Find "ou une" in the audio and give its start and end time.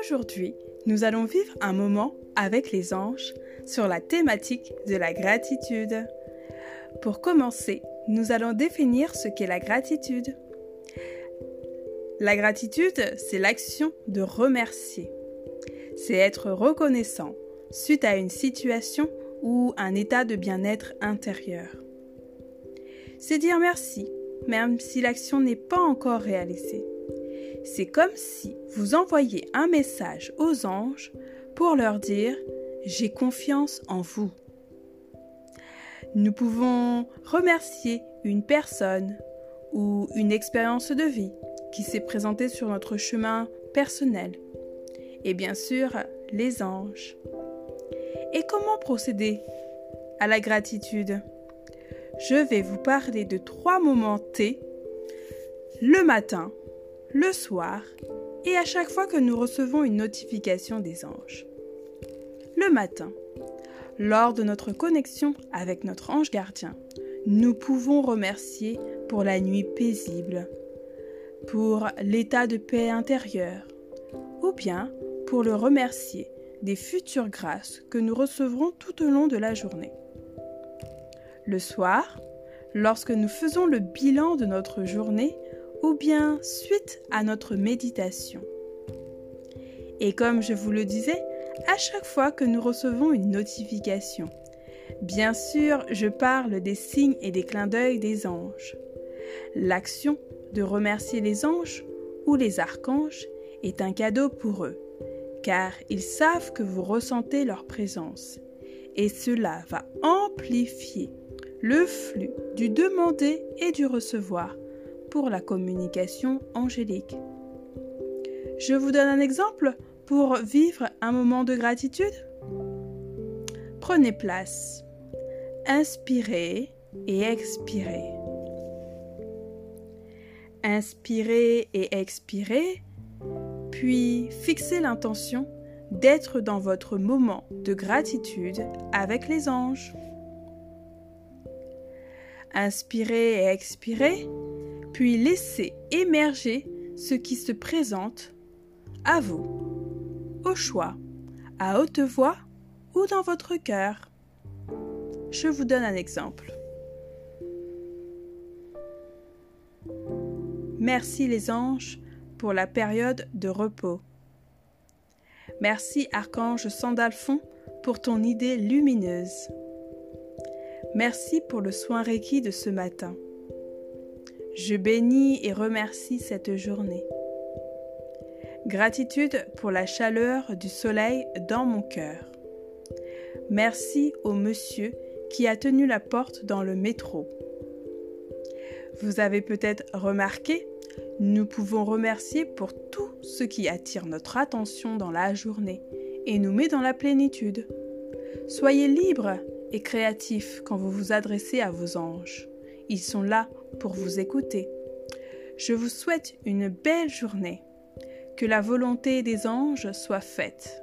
39.72-40.32